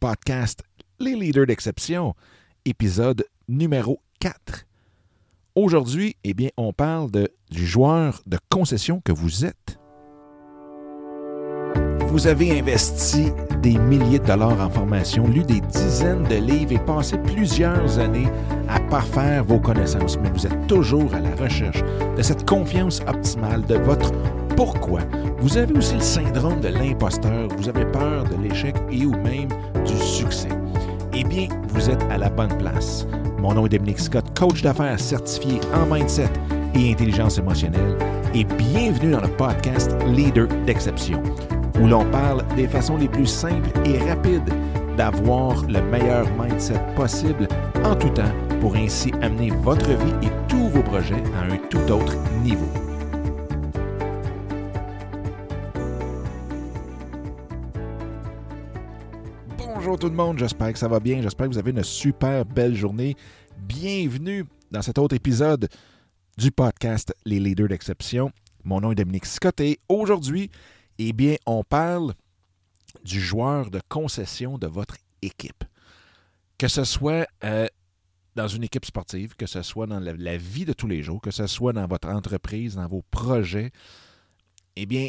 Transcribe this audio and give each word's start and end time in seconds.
podcast 0.00 0.62
Les 1.00 1.14
leaders 1.14 1.46
d'exception, 1.46 2.14
épisode 2.64 3.24
numéro 3.48 4.00
4. 4.20 4.64
Aujourd'hui, 5.54 6.16
eh 6.24 6.34
bien, 6.34 6.50
on 6.56 6.72
parle 6.72 7.10
du 7.50 7.66
joueur 7.66 8.22
de 8.26 8.38
concession 8.48 9.00
que 9.04 9.12
vous 9.12 9.44
êtes. 9.44 9.78
Vous 12.08 12.26
avez 12.26 12.58
investi 12.58 13.32
des 13.60 13.76
milliers 13.76 14.18
de 14.18 14.26
dollars 14.26 14.60
en 14.60 14.70
formation, 14.70 15.26
lu 15.26 15.42
des 15.42 15.60
dizaines 15.60 16.24
de 16.24 16.36
livres 16.36 16.72
et 16.72 16.78
passé 16.78 17.18
plusieurs 17.18 17.98
années 17.98 18.28
à 18.68 18.80
parfaire 18.80 19.44
vos 19.44 19.60
connaissances, 19.60 20.18
mais 20.18 20.30
vous 20.30 20.46
êtes 20.46 20.66
toujours 20.66 21.12
à 21.14 21.20
la 21.20 21.34
recherche 21.36 21.82
de 22.16 22.22
cette 22.22 22.48
confiance 22.48 23.00
optimale 23.06 23.66
de 23.66 23.76
votre 23.76 24.12
pourquoi? 24.58 25.02
Vous 25.38 25.56
avez 25.56 25.72
aussi 25.78 25.94
le 25.94 26.00
syndrome 26.00 26.60
de 26.60 26.66
l'imposteur, 26.66 27.46
vous 27.56 27.68
avez 27.68 27.84
peur 27.84 28.24
de 28.24 28.42
l'échec 28.42 28.74
et 28.90 29.06
ou 29.06 29.12
même 29.12 29.46
du 29.86 29.96
succès. 29.96 30.48
Eh 31.14 31.22
bien, 31.22 31.46
vous 31.68 31.88
êtes 31.88 32.02
à 32.10 32.18
la 32.18 32.28
bonne 32.28 32.58
place. 32.58 33.06
Mon 33.38 33.54
nom 33.54 33.66
est 33.66 33.68
Dominique 33.68 34.00
Scott, 34.00 34.24
coach 34.36 34.60
d'affaires 34.62 34.98
certifié 34.98 35.60
en 35.72 35.86
mindset 35.86 36.28
et 36.74 36.90
intelligence 36.90 37.38
émotionnelle, 37.38 37.96
et 38.34 38.42
bienvenue 38.42 39.12
dans 39.12 39.20
le 39.20 39.28
podcast 39.28 39.94
Leader 40.08 40.48
d'exception 40.66 41.22
où 41.80 41.86
l'on 41.86 42.04
parle 42.06 42.42
des 42.56 42.66
façons 42.66 42.96
les 42.96 43.06
plus 43.06 43.26
simples 43.26 43.70
et 43.84 43.98
rapides 44.10 44.52
d'avoir 44.96 45.62
le 45.68 45.80
meilleur 45.82 46.26
mindset 46.36 46.82
possible 46.96 47.46
en 47.84 47.94
tout 47.94 48.10
temps 48.10 48.34
pour 48.60 48.74
ainsi 48.74 49.12
amener 49.22 49.52
votre 49.62 49.90
vie 49.90 50.26
et 50.26 50.30
tous 50.48 50.68
vos 50.70 50.82
projets 50.82 51.22
à 51.40 51.52
un 51.52 51.58
tout 51.70 51.92
autre 51.92 52.16
niveau. 52.42 52.87
Bonjour 59.88 60.00
tout 60.00 60.10
le 60.10 60.16
monde, 60.16 60.38
j'espère 60.38 60.70
que 60.70 60.78
ça 60.78 60.86
va 60.86 61.00
bien, 61.00 61.22
j'espère 61.22 61.48
que 61.48 61.52
vous 61.54 61.58
avez 61.58 61.70
une 61.70 61.82
super 61.82 62.44
belle 62.44 62.74
journée. 62.74 63.16
Bienvenue 63.56 64.44
dans 64.70 64.82
cet 64.82 64.98
autre 64.98 65.14
épisode 65.14 65.66
du 66.36 66.50
podcast 66.50 67.14
Les 67.24 67.40
leaders 67.40 67.68
d'exception. 67.68 68.30
Mon 68.64 68.82
nom 68.82 68.92
est 68.92 68.96
Dominique 68.96 69.24
Scott 69.24 69.58
et 69.62 69.80
aujourd'hui, 69.88 70.50
eh 70.98 71.14
bien, 71.14 71.36
on 71.46 71.64
parle 71.64 72.12
du 73.02 73.18
joueur 73.18 73.70
de 73.70 73.80
concession 73.88 74.58
de 74.58 74.66
votre 74.66 74.96
équipe. 75.22 75.64
Que 76.58 76.68
ce 76.68 76.84
soit 76.84 77.26
euh, 77.44 77.66
dans 78.36 78.46
une 78.46 78.64
équipe 78.64 78.84
sportive, 78.84 79.36
que 79.36 79.46
ce 79.46 79.62
soit 79.62 79.86
dans 79.86 80.00
la, 80.00 80.12
la, 80.12 80.36
vie 80.36 80.66
de 80.66 80.74
tous 80.74 80.86
les 80.86 81.02
jours, 81.02 81.22
que 81.22 81.30
ce 81.30 81.46
soit 81.46 81.72
dans 81.72 81.86
votre 81.86 82.08
entreprise, 82.08 82.74
dans 82.74 82.88
vos 82.88 83.04
projets, 83.10 83.70
eh 84.76 84.84
bien, 84.84 85.08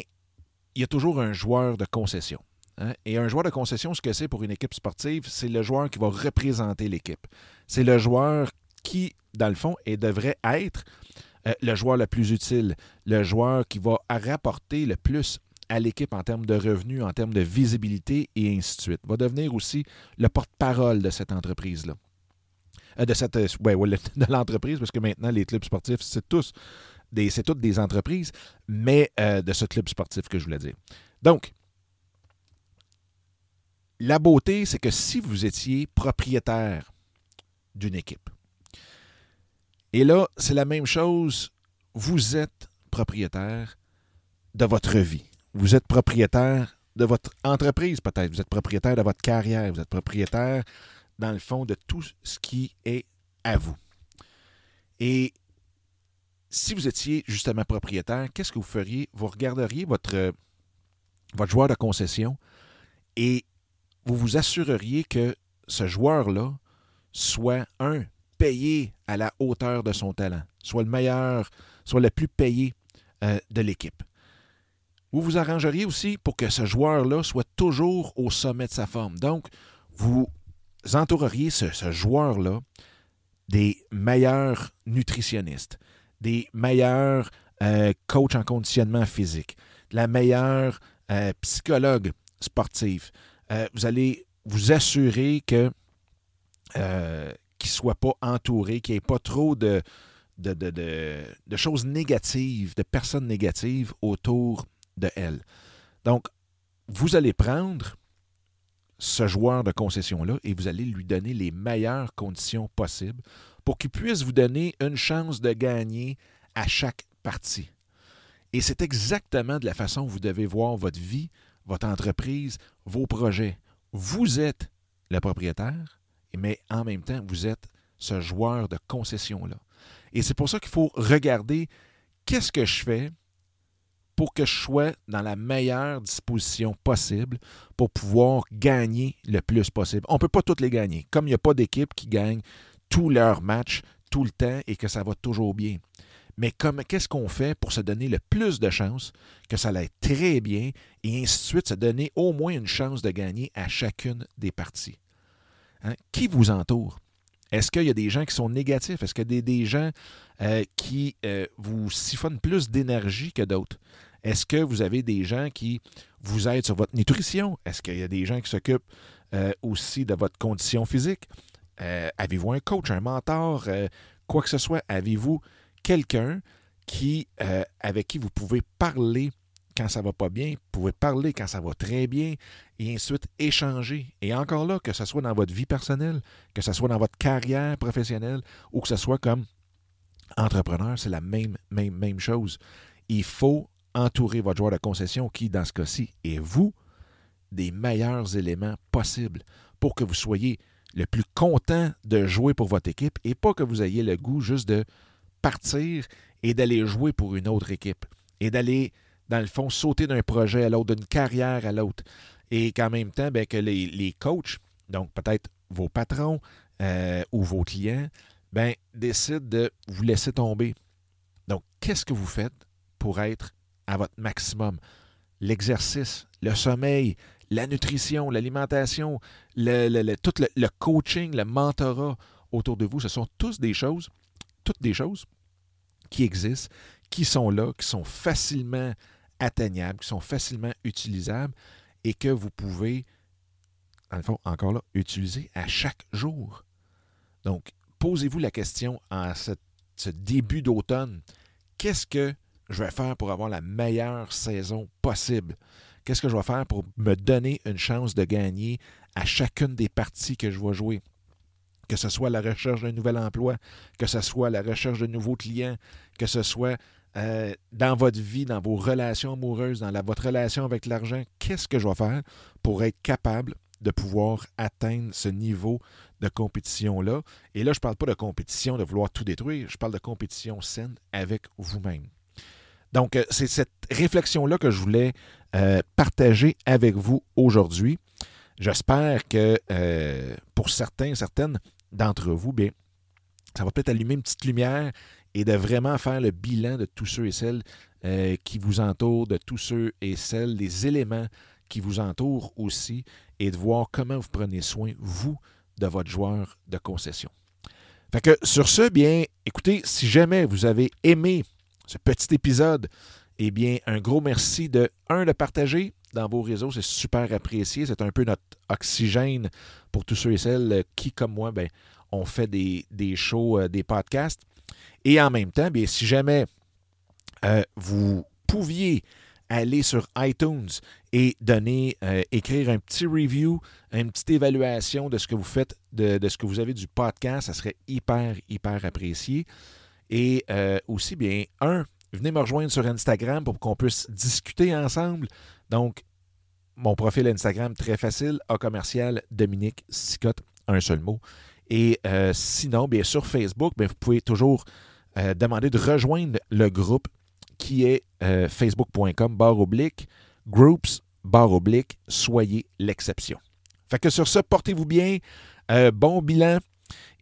il 0.74 0.80
y 0.80 0.84
a 0.84 0.88
toujours 0.88 1.20
un 1.20 1.34
joueur 1.34 1.76
de 1.76 1.84
concession. 1.84 2.40
Hein? 2.80 2.94
Et 3.04 3.18
un 3.18 3.28
joueur 3.28 3.44
de 3.44 3.50
concession, 3.50 3.94
ce 3.94 4.00
que 4.00 4.12
c'est 4.12 4.26
pour 4.26 4.42
une 4.42 4.50
équipe 4.50 4.74
sportive, 4.74 5.26
c'est 5.28 5.48
le 5.48 5.62
joueur 5.62 5.88
qui 5.90 5.98
va 5.98 6.08
représenter 6.08 6.88
l'équipe. 6.88 7.26
C'est 7.66 7.84
le 7.84 7.98
joueur 7.98 8.50
qui, 8.82 9.12
dans 9.34 9.48
le 9.48 9.54
fond, 9.54 9.76
et 9.86 9.96
devrait 9.96 10.38
être 10.42 10.84
euh, 11.46 11.52
le 11.62 11.74
joueur 11.74 11.96
le 11.96 12.06
plus 12.06 12.32
utile, 12.32 12.74
le 13.06 13.22
joueur 13.22 13.66
qui 13.68 13.78
va 13.78 13.98
rapporter 14.08 14.86
le 14.86 14.96
plus 14.96 15.38
à 15.68 15.78
l'équipe 15.78 16.12
en 16.14 16.22
termes 16.22 16.46
de 16.46 16.54
revenus, 16.54 17.02
en 17.02 17.12
termes 17.12 17.32
de 17.32 17.40
visibilité 17.40 18.28
et 18.34 18.56
ainsi 18.56 18.76
de 18.78 18.82
suite. 18.82 19.00
Va 19.06 19.16
devenir 19.16 19.54
aussi 19.54 19.84
le 20.18 20.28
porte-parole 20.28 21.00
de 21.00 21.10
cette 21.10 21.32
entreprise-là. 21.32 21.94
Euh, 22.98 23.04
de 23.04 23.14
cette, 23.14 23.36
ouais, 23.36 23.74
ouais, 23.74 23.88
de 24.16 24.26
l'entreprise, 24.28 24.78
parce 24.78 24.90
que 24.90 24.98
maintenant, 24.98 25.30
les 25.30 25.44
clubs 25.44 25.64
sportifs, 25.64 26.00
c'est 26.00 26.26
tous 26.28 26.52
des, 27.12 27.28
c'est 27.28 27.42
toutes 27.42 27.60
des 27.60 27.78
entreprises, 27.78 28.32
mais 28.68 29.10
euh, 29.20 29.42
de 29.42 29.52
ce 29.52 29.66
club 29.66 29.88
sportif 29.88 30.28
que 30.28 30.38
je 30.38 30.44
voulais 30.44 30.58
dire. 30.58 30.74
Donc, 31.22 31.52
la 34.00 34.18
beauté, 34.18 34.64
c'est 34.64 34.78
que 34.78 34.90
si 34.90 35.20
vous 35.20 35.44
étiez 35.44 35.86
propriétaire 35.86 36.92
d'une 37.74 37.94
équipe, 37.94 38.30
et 39.92 40.04
là, 40.04 40.26
c'est 40.36 40.54
la 40.54 40.64
même 40.64 40.86
chose, 40.86 41.50
vous 41.94 42.36
êtes 42.36 42.70
propriétaire 42.90 43.76
de 44.54 44.64
votre 44.64 44.98
vie. 44.98 45.24
Vous 45.52 45.74
êtes 45.74 45.86
propriétaire 45.86 46.78
de 46.96 47.04
votre 47.04 47.30
entreprise, 47.44 48.00
peut-être. 48.00 48.32
Vous 48.32 48.40
êtes 48.40 48.48
propriétaire 48.48 48.96
de 48.96 49.02
votre 49.02 49.20
carrière. 49.20 49.72
Vous 49.72 49.80
êtes 49.80 49.88
propriétaire, 49.88 50.64
dans 51.18 51.32
le 51.32 51.38
fond, 51.38 51.64
de 51.64 51.74
tout 51.74 52.04
ce 52.22 52.38
qui 52.38 52.74
est 52.84 53.04
à 53.42 53.56
vous. 53.56 53.76
Et 55.00 55.32
si 56.50 56.74
vous 56.74 56.86
étiez 56.86 57.24
justement 57.26 57.64
propriétaire, 57.64 58.28
qu'est-ce 58.32 58.52
que 58.52 58.58
vous 58.58 58.64
feriez? 58.64 59.08
Vous 59.12 59.26
regarderiez 59.26 59.84
votre, 59.84 60.32
votre 61.34 61.50
joueur 61.50 61.68
de 61.68 61.74
concession 61.74 62.36
et 63.16 63.44
vous 64.04 64.16
vous 64.16 64.36
assureriez 64.36 65.04
que 65.04 65.34
ce 65.68 65.86
joueur-là 65.86 66.52
soit, 67.12 67.66
un, 67.78 68.04
payé 68.38 68.94
à 69.06 69.16
la 69.16 69.32
hauteur 69.38 69.82
de 69.82 69.92
son 69.92 70.12
talent, 70.12 70.42
soit 70.62 70.82
le 70.82 70.88
meilleur, 70.88 71.50
soit 71.84 72.00
le 72.00 72.10
plus 72.10 72.28
payé 72.28 72.74
euh, 73.22 73.38
de 73.50 73.60
l'équipe. 73.60 74.02
Vous 75.12 75.20
vous 75.20 75.38
arrangeriez 75.38 75.84
aussi 75.84 76.18
pour 76.18 76.36
que 76.36 76.48
ce 76.48 76.64
joueur-là 76.64 77.22
soit 77.22 77.46
toujours 77.56 78.12
au 78.16 78.30
sommet 78.30 78.66
de 78.66 78.72
sa 78.72 78.86
forme. 78.86 79.18
Donc, 79.18 79.48
vous 79.92 80.28
entoureriez 80.94 81.50
ce, 81.50 81.90
joueur-là 81.90 82.60
des 83.48 83.84
meilleurs 83.90 84.70
nutritionnistes, 84.86 85.78
des 86.20 86.48
meilleurs 86.54 87.30
euh, 87.62 87.92
coachs 88.06 88.36
en 88.36 88.44
conditionnement 88.44 89.04
physique, 89.04 89.56
la 89.90 90.06
meilleure 90.06 90.78
euh, 91.10 91.32
psychologue 91.40 92.12
sportive. 92.40 93.10
Euh, 93.50 93.68
vous 93.74 93.86
allez 93.86 94.26
vous 94.44 94.72
assurer 94.72 95.42
que 95.46 95.70
euh, 96.76 97.32
qu'il 97.58 97.68
ne 97.68 97.74
soit 97.74 97.94
pas 97.94 98.14
entouré, 98.22 98.80
qu'il 98.80 98.94
n'y 98.94 98.98
ait 98.98 99.00
pas 99.00 99.18
trop 99.18 99.54
de, 99.54 99.82
choses 101.56 101.84
négatives, 101.84 102.74
de 102.74 102.82
personnes 102.82 103.26
négatives 103.26 103.92
autour 104.00 104.66
de 104.96 105.10
elle. 105.14 105.44
Donc, 106.04 106.26
vous 106.88 107.16
allez 107.16 107.32
prendre 107.32 107.96
ce 108.98 109.26
joueur 109.26 109.62
de 109.62 109.72
concession-là 109.72 110.38
et 110.42 110.54
vous 110.54 110.68
allez 110.68 110.84
lui 110.84 111.04
donner 111.04 111.34
les 111.34 111.50
meilleures 111.50 112.14
conditions 112.14 112.68
possibles 112.76 113.22
pour 113.64 113.76
qu'il 113.76 113.90
puisse 113.90 114.22
vous 114.22 114.32
donner 114.32 114.74
une 114.80 114.96
chance 114.96 115.40
de 115.40 115.52
gagner 115.52 116.16
à 116.54 116.66
chaque 116.66 117.04
partie. 117.22 117.70
Et 118.52 118.60
c'est 118.60 118.82
exactement 118.82 119.58
de 119.58 119.66
la 119.66 119.74
façon 119.74 120.06
que 120.06 120.10
vous 120.10 120.20
devez 120.20 120.46
voir 120.46 120.76
votre 120.76 120.98
vie, 120.98 121.30
votre 121.66 121.86
entreprise, 121.86 122.58
vos 122.84 123.06
projets. 123.06 123.58
Vous 123.92 124.40
êtes 124.40 124.70
le 125.10 125.20
propriétaire, 125.20 126.00
mais 126.36 126.58
en 126.70 126.84
même 126.84 127.02
temps, 127.02 127.20
vous 127.26 127.46
êtes 127.46 127.66
ce 127.98 128.20
joueur 128.20 128.68
de 128.68 128.78
concession-là. 128.88 129.56
Et 130.12 130.22
c'est 130.22 130.34
pour 130.34 130.48
ça 130.48 130.58
qu'il 130.58 130.70
faut 130.70 130.90
regarder 130.94 131.68
qu'est-ce 132.26 132.52
que 132.52 132.64
je 132.64 132.82
fais 132.82 133.10
pour 134.16 134.34
que 134.34 134.44
je 134.44 134.54
sois 134.54 134.92
dans 135.08 135.22
la 135.22 135.34
meilleure 135.34 136.00
disposition 136.00 136.74
possible 136.84 137.38
pour 137.76 137.90
pouvoir 137.90 138.42
gagner 138.52 139.16
le 139.26 139.40
plus 139.40 139.70
possible. 139.70 140.04
On 140.08 140.14
ne 140.14 140.18
peut 140.18 140.28
pas 140.28 140.42
toutes 140.42 140.60
les 140.60 140.70
gagner. 140.70 141.06
Comme 141.10 141.26
il 141.26 141.30
n'y 141.30 141.34
a 141.34 141.38
pas 141.38 141.54
d'équipe 141.54 141.94
qui 141.94 142.06
gagne 142.06 142.40
tous 142.90 143.08
leurs 143.08 143.40
matchs 143.40 143.82
tout 144.10 144.24
le 144.24 144.30
temps 144.30 144.60
et 144.66 144.76
que 144.76 144.88
ça 144.88 145.02
va 145.02 145.14
toujours 145.14 145.54
bien. 145.54 145.78
Mais 146.40 146.52
qu'est-ce 146.52 147.06
qu'on 147.06 147.28
fait 147.28 147.54
pour 147.54 147.70
se 147.70 147.82
donner 147.82 148.08
le 148.08 148.18
plus 148.30 148.60
de 148.60 148.70
chances 148.70 149.12
que 149.50 149.58
ça 149.58 149.68
aille 149.68 149.90
très 150.00 150.40
bien 150.40 150.70
et 151.02 151.22
ainsi 151.22 151.36
de 151.36 151.42
suite, 151.42 151.68
se 151.68 151.74
donner 151.74 152.12
au 152.16 152.32
moins 152.32 152.54
une 152.54 152.66
chance 152.66 153.02
de 153.02 153.10
gagner 153.10 153.52
à 153.54 153.68
chacune 153.68 154.24
des 154.38 154.50
parties? 154.50 154.98
Hein? 155.82 155.92
Qui 156.12 156.28
vous 156.28 156.48
entoure? 156.50 156.98
Est-ce 157.52 157.70
qu'il 157.70 157.82
y 157.82 157.90
a 157.90 157.94
des 157.94 158.08
gens 158.08 158.24
qui 158.24 158.34
sont 158.34 158.48
négatifs? 158.48 159.02
Est-ce 159.02 159.12
qu'il 159.12 159.30
y 159.30 159.36
a 159.36 159.42
des, 159.42 159.66
gens 159.66 159.90
euh, 160.40 160.64
qui 160.76 161.14
euh, 161.26 161.44
vous 161.58 161.90
siphonnent 161.90 162.40
plus 162.40 162.70
d'énergie 162.70 163.34
que 163.34 163.42
d'autres? 163.42 163.76
Est-ce 164.24 164.46
que 164.46 164.56
vous 164.56 164.80
avez 164.80 165.02
des 165.02 165.24
gens 165.24 165.50
qui 165.52 165.82
vous 166.22 166.48
aident 166.48 166.64
sur 166.64 166.74
votre 166.74 166.96
nutrition? 166.96 167.58
Est-ce 167.66 167.82
qu'il 167.82 167.98
y 167.98 168.02
a 168.02 168.08
des 168.08 168.24
gens 168.24 168.40
qui 168.40 168.48
s'occupent 168.48 168.90
euh, 169.34 169.52
aussi 169.60 170.06
de 170.06 170.14
votre 170.14 170.38
condition 170.38 170.86
physique? 170.86 171.28
Avez-vous 172.16 172.52
un 172.52 172.60
coach, 172.60 172.90
un 172.90 173.00
mentor, 173.00 173.66
quoi 174.26 174.42
que 174.42 174.50
ce 174.50 174.58
soit? 174.58 174.82
Avez-vous 174.86 175.40
quelqu'un 175.82 176.40
qui, 176.86 177.28
euh, 177.40 177.62
avec 177.80 178.08
qui 178.08 178.18
vous 178.18 178.30
pouvez 178.30 178.62
parler 178.78 179.30
quand 179.76 179.88
ça 179.88 180.02
va 180.02 180.12
pas 180.12 180.28
bien, 180.28 180.50
vous 180.50 180.68
pouvez 180.72 180.92
parler 180.92 181.32
quand 181.32 181.46
ça 181.46 181.60
va 181.60 181.72
très 181.72 182.06
bien, 182.06 182.34
et 182.78 182.94
ensuite 182.94 183.26
échanger. 183.38 184.14
Et 184.20 184.34
encore 184.34 184.66
là, 184.66 184.78
que 184.78 184.92
ce 184.92 185.04
soit 185.04 185.22
dans 185.22 185.32
votre 185.32 185.54
vie 185.54 185.66
personnelle, 185.66 186.20
que 186.52 186.60
ce 186.60 186.72
soit 186.72 186.88
dans 186.88 186.98
votre 186.98 187.16
carrière 187.16 187.78
professionnelle, 187.78 188.42
ou 188.72 188.80
que 188.80 188.88
ce 188.88 188.96
soit 188.96 189.18
comme 189.18 189.44
entrepreneur, 190.36 190.98
c'est 190.98 191.08
la 191.08 191.20
même, 191.20 191.56
même, 191.70 191.94
même 191.94 192.20
chose. 192.20 192.58
Il 193.08 193.24
faut 193.24 193.68
entourer 193.94 194.40
votre 194.40 194.58
joueur 194.58 194.72
de 194.72 194.78
concession 194.78 195.28
qui, 195.28 195.48
dans 195.48 195.64
ce 195.64 195.72
cas-ci, 195.72 196.12
est 196.24 196.38
vous, 196.38 196.74
des 197.52 197.70
meilleurs 197.70 198.36
éléments 198.36 198.74
possibles 198.92 199.42
pour 199.80 199.94
que 199.94 200.04
vous 200.04 200.14
soyez 200.14 200.58
le 200.94 201.06
plus 201.06 201.24
content 201.34 201.90
de 202.04 202.26
jouer 202.26 202.54
pour 202.54 202.68
votre 202.68 202.90
équipe 202.90 203.18
et 203.24 203.34
pas 203.34 203.54
que 203.54 203.62
vous 203.62 203.82
ayez 203.82 204.02
le 204.02 204.16
goût 204.16 204.40
juste 204.40 204.68
de 204.68 204.84
partir 205.42 206.06
et 206.42 206.54
d'aller 206.54 206.86
jouer 206.86 207.12
pour 207.12 207.36
une 207.36 207.48
autre 207.48 207.70
équipe 207.70 208.06
et 208.40 208.50
d'aller, 208.50 208.92
dans 209.28 209.40
le 209.40 209.46
fond, 209.46 209.70
sauter 209.70 210.06
d'un 210.06 210.22
projet 210.22 210.64
à 210.64 210.68
l'autre, 210.68 210.94
d'une 210.94 211.06
carrière 211.06 211.66
à 211.66 211.72
l'autre. 211.72 212.04
Et 212.50 212.72
qu'en 212.72 212.90
même 212.90 213.10
temps, 213.10 213.30
bien, 213.30 213.44
que 213.44 213.56
les, 213.56 214.14
coachs 214.18 214.58
donc 214.88 215.10
peut-être 215.12 215.48
vos 215.70 215.88
patrons 215.88 216.40
euh, 216.82 217.22
ou 217.32 217.42
vos 217.42 217.62
clients, 217.62 218.08
ben, 218.52 218.74
décident 218.94 219.46
de 219.46 219.70
vous 219.86 220.02
laisser 220.02 220.32
tomber. 220.32 220.74
Donc, 221.46 221.62
qu'est-ce 221.78 222.04
que 222.04 222.12
vous 222.12 222.26
faites 222.26 222.66
pour 222.98 223.20
être 223.20 223.52
à 223.86 223.96
votre 223.96 224.14
maximum? 224.18 224.78
L'exercice, 225.40 226.26
le 226.42 226.54
sommeil, 226.54 227.16
la 227.50 227.66
nutrition, 227.66 228.30
l'alimentation, 228.30 229.20
le, 229.56 230.14
tout 230.16 230.34
le, 230.38 230.68
coaching, 230.78 231.34
le 231.34 231.44
mentorat 231.44 232.16
autour 232.52 232.76
de 232.76 232.84
vous, 232.84 233.00
ce 233.00 233.08
sont 233.08 233.28
tous 233.38 233.60
des 233.60 233.74
choses, 233.74 234.08
toutes 234.64 234.80
des 234.80 234.94
choses 234.94 235.24
qui 236.10 236.24
existent, 236.24 236.74
qui 237.10 237.24
sont 237.24 237.50
là, 237.50 237.72
qui 237.72 237.86
sont 237.86 238.04
facilement 238.04 238.92
atteignables, 239.38 240.00
qui 240.00 240.08
sont 240.08 240.20
facilement 240.20 240.72
utilisables 240.84 241.54
et 242.04 242.14
que 242.14 242.28
vous 242.28 242.50
pouvez, 242.50 243.04
le 244.12 244.22
fond, 244.22 244.38
encore 244.44 244.72
là, 244.72 244.82
utiliser 244.94 245.50
à 245.54 245.66
chaque 245.66 246.06
jour. 246.12 246.64
Donc, 247.44 247.70
posez-vous 247.98 248.38
la 248.38 248.50
question 248.50 249.00
en 249.10 249.32
ce 249.34 250.10
début 250.10 250.62
d'automne, 250.62 251.20
qu'est-ce 251.78 252.06
que 252.06 252.34
je 252.68 252.84
vais 252.84 252.90
faire 252.90 253.16
pour 253.16 253.30
avoir 253.30 253.48
la 253.48 253.60
meilleure 253.60 254.32
saison 254.32 254.88
possible? 255.02 255.56
Qu'est-ce 256.04 256.22
que 256.22 256.28
je 256.28 256.36
vais 256.36 256.42
faire 256.42 256.66
pour 256.66 256.84
me 256.96 257.14
donner 257.14 257.60
une 257.66 257.76
chance 257.76 258.14
de 258.14 258.24
gagner 258.24 258.78
à 259.14 259.24
chacune 259.24 259.74
des 259.74 259.88
parties 259.88 260.36
que 260.36 260.50
je 260.50 260.58
vais 260.58 260.72
jouer? 260.72 261.02
Que 261.90 261.96
ce 261.96 262.08
soit 262.08 262.30
la 262.30 262.40
recherche 262.40 262.82
d'un 262.82 262.92
nouvel 262.92 263.18
emploi, 263.18 263.56
que 263.98 264.06
ce 264.06 264.20
soit 264.20 264.48
la 264.48 264.62
recherche 264.62 265.00
de 265.00 265.08
nouveaux 265.08 265.34
clients, 265.34 265.74
que 266.20 266.26
ce 266.26 266.44
soit 266.44 266.78
euh, 267.16 267.52
dans 267.72 267.96
votre 267.96 268.20
vie, 268.20 268.44
dans 268.44 268.60
vos 268.60 268.76
relations 268.76 269.32
amoureuses, 269.32 269.80
dans 269.80 269.90
votre 270.04 270.26
relation 270.26 270.64
avec 270.64 270.86
l'argent, 270.86 271.24
qu'est-ce 271.40 271.66
que 271.66 271.80
je 271.80 271.88
vais 271.88 271.94
faire 271.96 272.22
pour 272.62 272.84
être 272.84 273.02
capable 273.02 273.56
de 273.80 273.90
pouvoir 273.90 274.46
atteindre 274.56 275.08
ce 275.10 275.28
niveau 275.28 275.80
de 276.20 276.28
compétition-là? 276.28 277.22
Et 277.56 277.64
là, 277.64 277.72
je 277.72 277.78
ne 277.78 277.80
parle 277.80 277.96
pas 277.96 278.06
de 278.06 278.14
compétition, 278.14 278.76
de 278.76 278.84
vouloir 278.84 279.10
tout 279.10 279.24
détruire, 279.24 279.68
je 279.68 279.76
parle 279.76 279.92
de 279.92 279.98
compétition 279.98 280.60
saine 280.60 280.94
avec 281.12 281.46
vous-même. 281.58 282.06
Donc, 282.92 283.16
euh, 283.16 283.24
c'est 283.30 283.48
cette 283.48 283.72
réflexion-là 283.90 284.58
que 284.58 284.70
je 284.70 284.78
voulais 284.78 285.12
euh, 285.56 285.80
partager 285.96 286.56
avec 286.66 286.94
vous 286.94 287.24
aujourd'hui. 287.34 287.98
J'espère 288.60 289.26
que 289.26 289.58
pour 290.54 290.68
certains, 290.68 291.14
certaines 291.14 291.58
d'entre 291.92 292.30
vous, 292.30 292.52
bien, 292.52 292.70
ça 293.56 293.64
va 293.64 293.70
peut-être 293.70 293.88
allumer 293.88 294.14
une 294.14 294.22
petite 294.22 294.44
lumière 294.44 294.92
et 295.34 295.44
de 295.44 295.52
vraiment 295.52 295.96
faire 295.98 296.20
le 296.20 296.30
bilan 296.30 296.76
de 296.76 296.84
tous 296.86 297.06
ceux 297.06 297.26
et 297.26 297.32
celles 297.32 297.62
euh, 298.04 298.36
qui 298.44 298.58
vous 298.58 298.80
entourent, 298.80 299.26
de 299.26 299.36
tous 299.36 299.58
ceux 299.58 299.92
et 300.00 300.16
celles, 300.16 300.56
des 300.56 300.86
éléments 300.86 301.26
qui 301.68 301.80
vous 301.80 302.00
entourent 302.00 302.52
aussi, 302.56 303.04
et 303.38 303.50
de 303.50 303.56
voir 303.56 303.86
comment 303.92 304.18
vous 304.18 304.28
prenez 304.30 304.60
soin, 304.60 304.92
vous, 304.98 305.38
de 305.78 305.86
votre 305.86 306.10
joueur 306.10 306.58
de 306.66 306.78
concession. 306.78 307.30
Fait 308.12 308.20
que 308.20 308.36
sur 308.42 308.68
ce, 308.68 308.88
bien, 308.88 309.24
écoutez, 309.46 309.82
si 309.84 310.08
jamais 310.08 310.44
vous 310.44 310.64
avez 310.64 310.90
aimé 311.04 311.44
ce 311.86 311.96
petit 311.98 312.34
épisode, 312.34 312.88
eh 313.38 313.50
bien, 313.50 313.78
un 313.86 314.00
gros 314.00 314.20
merci 314.20 314.68
de, 314.68 314.90
un, 315.08 315.24
de 315.24 315.32
partager 315.32 315.94
dans 316.12 316.28
vos 316.28 316.42
réseaux, 316.42 316.70
c'est 316.70 316.82
super 316.82 317.32
apprécié. 317.32 317.86
C'est 317.86 318.02
un 318.02 318.10
peu 318.10 318.24
notre 318.24 318.42
oxygène 318.68 319.48
pour 319.92 320.04
tous 320.04 320.16
ceux 320.16 320.32
et 320.32 320.38
celles 320.38 320.84
qui, 320.96 321.12
comme 321.12 321.32
moi, 321.32 321.52
ben, 321.52 321.68
ont 322.12 322.24
fait 322.24 322.46
des, 322.46 322.84
shows, 323.16 323.60
euh, 323.60 323.68
des 323.68 323.82
podcasts. 323.82 324.40
Et 325.04 325.20
en 325.20 325.30
même 325.30 325.52
temps, 325.52 325.70
bien, 325.70 325.86
si 325.86 326.06
jamais 326.06 326.46
euh, 327.44 327.62
vous 327.76 328.24
pouviez 328.46 329.02
aller 329.50 329.82
sur 329.82 330.06
iTunes 330.16 330.68
et 331.12 331.36
donner, 331.40 331.96
euh, 332.04 332.22
écrire 332.30 332.70
un 332.70 332.78
petit 332.78 333.04
review, 333.04 333.60
une 333.92 334.10
petite 334.10 334.30
évaluation 334.30 335.10
de 335.10 335.18
ce 335.18 335.26
que 335.26 335.34
vous 335.34 335.42
faites, 335.42 335.76
de, 335.92 336.26
ce 336.28 336.38
que 336.38 336.46
vous 336.46 336.60
avez 336.60 336.72
du 336.72 336.86
podcast, 336.86 337.48
ça 337.48 337.52
serait 337.52 337.74
hyper, 337.88 338.36
hyper 338.48 338.84
apprécié. 338.84 339.44
Et 340.08 340.44
euh, 340.50 340.78
aussi, 340.86 341.16
bien, 341.16 341.44
un, 341.60 341.84
venez 342.12 342.32
me 342.32 342.40
rejoindre 342.40 342.70
sur 342.70 342.86
Instagram 342.86 343.44
pour 343.44 343.58
qu'on 343.58 343.76
puisse 343.76 344.10
discuter 344.10 344.74
ensemble. 344.74 345.28
Donc, 345.70 346.04
mon 346.76 346.94
profil 346.94 347.26
Instagram, 347.28 347.74
très 347.74 347.96
facile, 347.96 348.38
A 348.48 348.56
commercial 348.56 349.22
Dominique 349.30 349.84
Sicotte, 349.88 350.40
un 350.68 350.80
seul 350.80 351.00
mot. 351.00 351.20
Et 351.68 352.00
sinon, 352.32 352.88
bien 352.88 353.04
sur 353.04 353.26
Facebook, 353.26 353.74
vous 353.78 353.86
pouvez 354.00 354.20
toujours 354.20 354.64
euh, 355.18 355.34
demander 355.34 355.70
de 355.70 355.78
rejoindre 355.78 356.38
le 356.50 356.70
groupe 356.70 357.08
qui 357.58 357.84
est 357.84 358.04
euh, 358.22 358.48
facebook.com 358.48 359.36
barre 359.36 359.58
oblique 359.58 360.06
groups 360.46 361.02
barre 361.24 361.50
oblique 361.50 361.98
soyez 362.06 362.64
l'exception. 362.78 363.40
Fait 363.90 363.98
que 363.98 364.08
sur 364.08 364.28
ce, 364.28 364.38
portez-vous 364.38 364.86
bien, 364.86 365.18
euh, 365.72 365.90
bon 365.90 366.22
bilan 366.22 366.58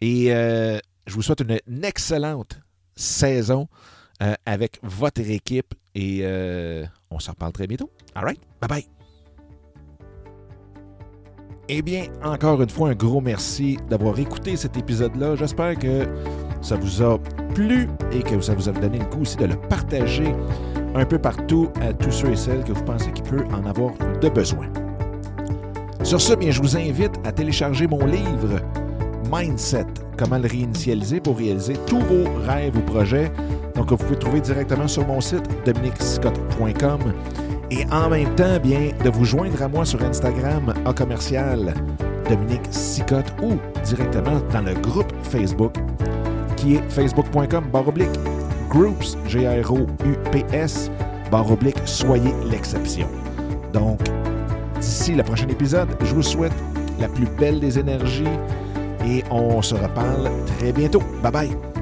et 0.03 0.27
je 0.27 1.15
vous 1.15 1.23
souhaite 1.23 1.41
une, 1.41 1.83
excellente 1.83 2.61
saison 2.95 3.69
avec 4.47 4.79
votre 4.83 5.21
équipe 5.21 5.75
et 5.95 6.25
on 7.11 7.19
se 7.19 7.31
reparle 7.31 7.53
très 7.53 7.67
bientôt. 7.67 7.91
All 8.15 8.25
right, 8.25 8.41
bye 8.61 8.69
bye. 8.69 8.87
Eh 11.71 11.83
bien, 11.83 12.07
encore 12.25 12.63
une 12.63 12.71
fois, 12.71 12.89
un 12.89 12.95
gros 12.95 13.21
merci 13.21 13.77
d'avoir 13.91 14.19
écouté 14.19 14.57
cet 14.57 14.79
épisode-là. 14.79 15.37
J'espère 15.37 15.79
que 15.79 16.09
ça 16.63 16.77
vous 16.77 17.03
a 17.03 17.19
plu 17.55 17.89
et 18.11 18.23
que 18.23 18.41
ça 18.41 18.55
vous 18.55 18.71
a 18.71 18.73
donné 18.73 18.99
le 18.99 19.05
coup 19.05 19.21
aussi 19.21 19.37
de 19.37 19.45
le 19.45 19.57
partager 19.57 20.35
un 20.95 21.05
peu 21.05 21.19
partout 21.19 21.69
à 21.83 21.93
tous 21.93 22.11
ceux 22.11 22.31
et 22.31 22.37
celles 22.37 22.65
que 22.65 22.73
vous 22.73 22.85
pensez 22.85 23.13
qu'il 23.13 23.25
peut 23.25 23.45
en 23.53 23.67
avoir 23.67 23.93
de 24.21 24.29
besoin. 24.31 24.67
Sur 26.03 26.23
ce, 26.23 26.33
bien, 26.35 26.51
je 26.51 26.63
vous 26.63 26.75
invite 26.75 27.13
à 27.25 27.33
télécharger 27.33 27.87
mon 27.87 28.07
livre 28.07 28.63
Mindset, 29.31 29.85
comment 30.17 30.39
le 30.39 30.49
réinitialiser 30.49 31.21
pour 31.21 31.37
réaliser 31.37 31.75
tous 31.87 32.01
vos 32.01 32.25
rêves 32.47 32.79
ou 32.79 32.81
projets. 32.81 33.31
Donc, 33.79 33.91
vous 33.93 33.97
pouvez 33.97 34.19
trouver 34.19 34.41
directement 34.41 34.89
sur 34.89 35.07
mon 35.07 35.21
site 35.21 35.49
dominicscott.com 35.65 37.15
et 37.71 37.87
en 37.93 38.11
même 38.11 38.35
temps, 38.35 38.59
bien, 38.61 38.91
de 39.05 39.09
vous 39.09 39.25
joindre 39.25 39.63
à 39.63 39.69
moi 39.69 39.85
sur 39.85 40.03
Instagram 40.03 40.75
à 40.85 40.93
commercial 40.93 41.75
Dominique 42.29 42.67
Sicotte 42.71 43.33
ou 43.41 43.53
directement 43.85 44.41
dans 44.53 44.63
le 44.63 44.75
groupe 44.75 45.13
Facebook 45.23 45.75
qui 46.57 46.75
est 46.75 46.91
facebook.com 46.91 47.67
baroblique 47.73 48.19
groups, 48.69 49.17
G-R-O-U-P-S, 49.27 50.91
baroblique, 51.31 51.79
soyez 51.85 52.35
l'exception. 52.51 53.09
Donc, 53.73 54.01
d'ici 54.81 55.15
le 55.15 55.23
prochain 55.23 55.49
épisode, 55.49 55.89
je 56.03 56.15
vous 56.17 56.23
souhaite 56.23 56.53
la 56.99 57.09
plus 57.09 57.27
belle 57.39 57.61
des 57.61 57.79
énergies 57.79 58.25
et 59.07 59.23
on 59.31 59.63
se 59.63 59.77
reparle 59.77 60.29
très 60.59 60.73
bientôt. 60.73 61.03
Bye 61.23 61.33
bye! 61.33 61.78